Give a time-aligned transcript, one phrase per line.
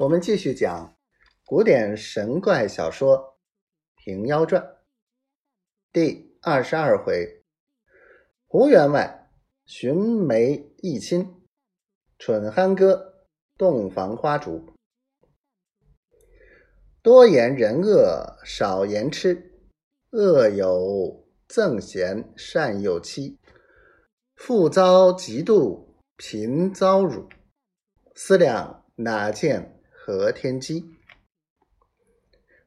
[0.00, 0.96] 我们继续讲
[1.44, 3.18] 古典神怪小说
[3.96, 4.62] 《平妖传》
[5.92, 7.44] 第二十二回：
[8.46, 9.30] 胡员外
[9.66, 11.42] 寻梅忆亲，
[12.18, 13.26] 蠢憨哥
[13.58, 14.72] 洞房花烛。
[17.02, 19.60] 多言人恶少言痴，
[20.12, 23.38] 恶有憎嫌善有欺，
[24.34, 27.28] 富遭嫉妒，贫遭辱。
[28.14, 29.76] 思量哪见？
[30.02, 30.96] 何天机？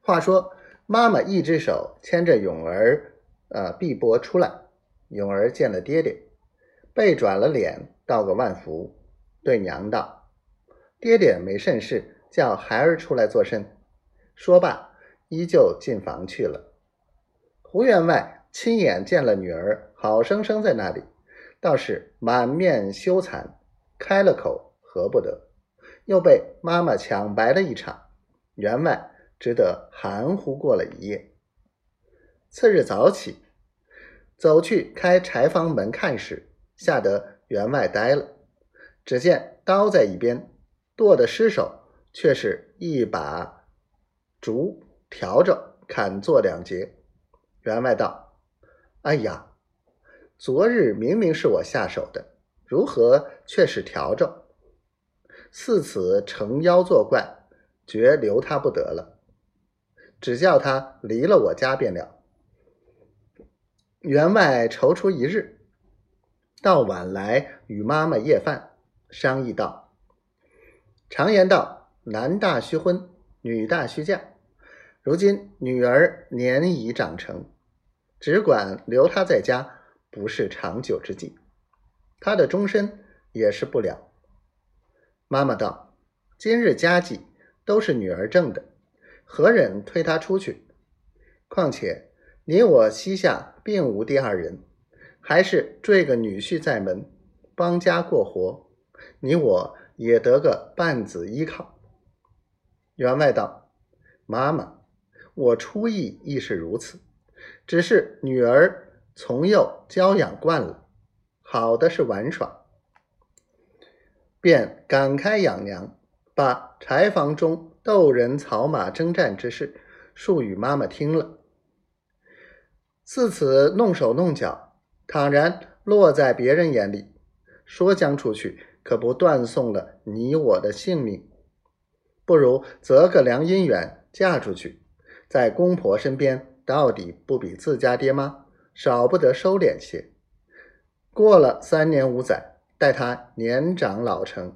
[0.02, 0.54] 话说，
[0.86, 3.16] 妈妈一只手牵着永儿，
[3.50, 4.52] 呃，碧波出来。
[5.08, 6.28] 永儿见了爹爹，
[6.94, 8.96] 背转了脸，道个万福，
[9.42, 10.30] 对娘道
[11.02, 13.66] ：“爹爹没甚事，叫孩儿出来作甚。”
[14.36, 14.92] 说罢，
[15.28, 16.76] 依旧进房去了。
[17.64, 21.04] 胡员外亲眼见了女儿，好生生在那里，
[21.60, 23.56] 倒是满面羞惭，
[23.98, 25.50] 开了口何不得。
[26.06, 28.10] 又被妈妈抢白了一场，
[28.56, 31.32] 员外只得含糊过了一夜。
[32.50, 33.38] 次日早起，
[34.38, 38.28] 走去开柴房门看时，吓得员外呆了。
[39.06, 40.50] 只见刀在一边，
[40.96, 41.80] 剁的尸首
[42.14, 43.66] 却是一把
[44.40, 46.96] 竹条着砍作两截。
[47.62, 48.38] 员外道
[49.04, 49.52] ：“哎呀，
[50.38, 54.43] 昨日明明是我下手的，如何却是条着？”
[55.56, 57.46] 似此成妖作怪，
[57.86, 59.20] 绝留他不得了。
[60.20, 62.20] 只叫他离了我家便了。
[64.00, 65.60] 员外踌躇一日，
[66.64, 68.72] 到晚来与妈妈夜饭，
[69.12, 69.94] 商议道
[71.08, 73.08] ：“常言道，男大须婚，
[73.42, 74.20] 女大须嫁。
[75.04, 77.46] 如今女儿年已长成，
[78.20, 81.38] 只管留她在家，不是长久之计。
[82.20, 84.10] 她的终身也是不了。”
[85.34, 85.96] 妈妈道
[86.38, 87.22] ：“今日家计
[87.66, 88.66] 都是女儿挣的，
[89.24, 90.68] 何忍推她出去？
[91.48, 92.12] 况且
[92.46, 94.60] 你我膝下并无第二人，
[95.20, 97.10] 还是缀个女婿在门，
[97.56, 98.70] 帮家过活，
[99.22, 101.80] 你我也得个半子依靠。”
[102.94, 103.72] 员外道
[104.28, 104.82] ：“妈妈，
[105.34, 107.00] 我初意亦是如此，
[107.66, 110.86] 只是女儿从幼娇养惯了，
[111.42, 112.60] 好的是玩耍。”
[114.44, 115.98] 便赶开养娘，
[116.36, 119.80] 把柴房中斗人草马征战之事
[120.14, 121.40] 述与妈妈听了。
[123.06, 124.76] 自此弄手弄脚，
[125.08, 127.14] 倘然落在别人眼里，
[127.64, 131.26] 说将出去，可不断送了你我的性命。
[132.26, 134.82] 不如择个良姻缘嫁出去，
[135.30, 138.44] 在公婆身边，到底不比自家爹妈
[138.74, 140.12] 少不得收敛些。
[141.14, 142.53] 过了三年五载。
[142.78, 144.56] 待他年长老成，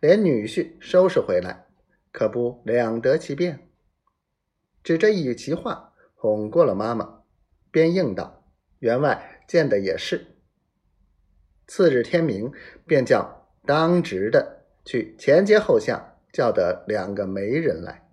[0.00, 1.66] 连女婿收拾回来，
[2.12, 3.68] 可不两得其便。
[4.82, 7.22] 只这一席话哄过了妈妈，
[7.70, 8.44] 便应道
[8.78, 10.26] ：“员外见的也是。”
[11.66, 12.52] 次日天明，
[12.86, 18.05] 便叫当值的去前街后巷叫得两个媒人来。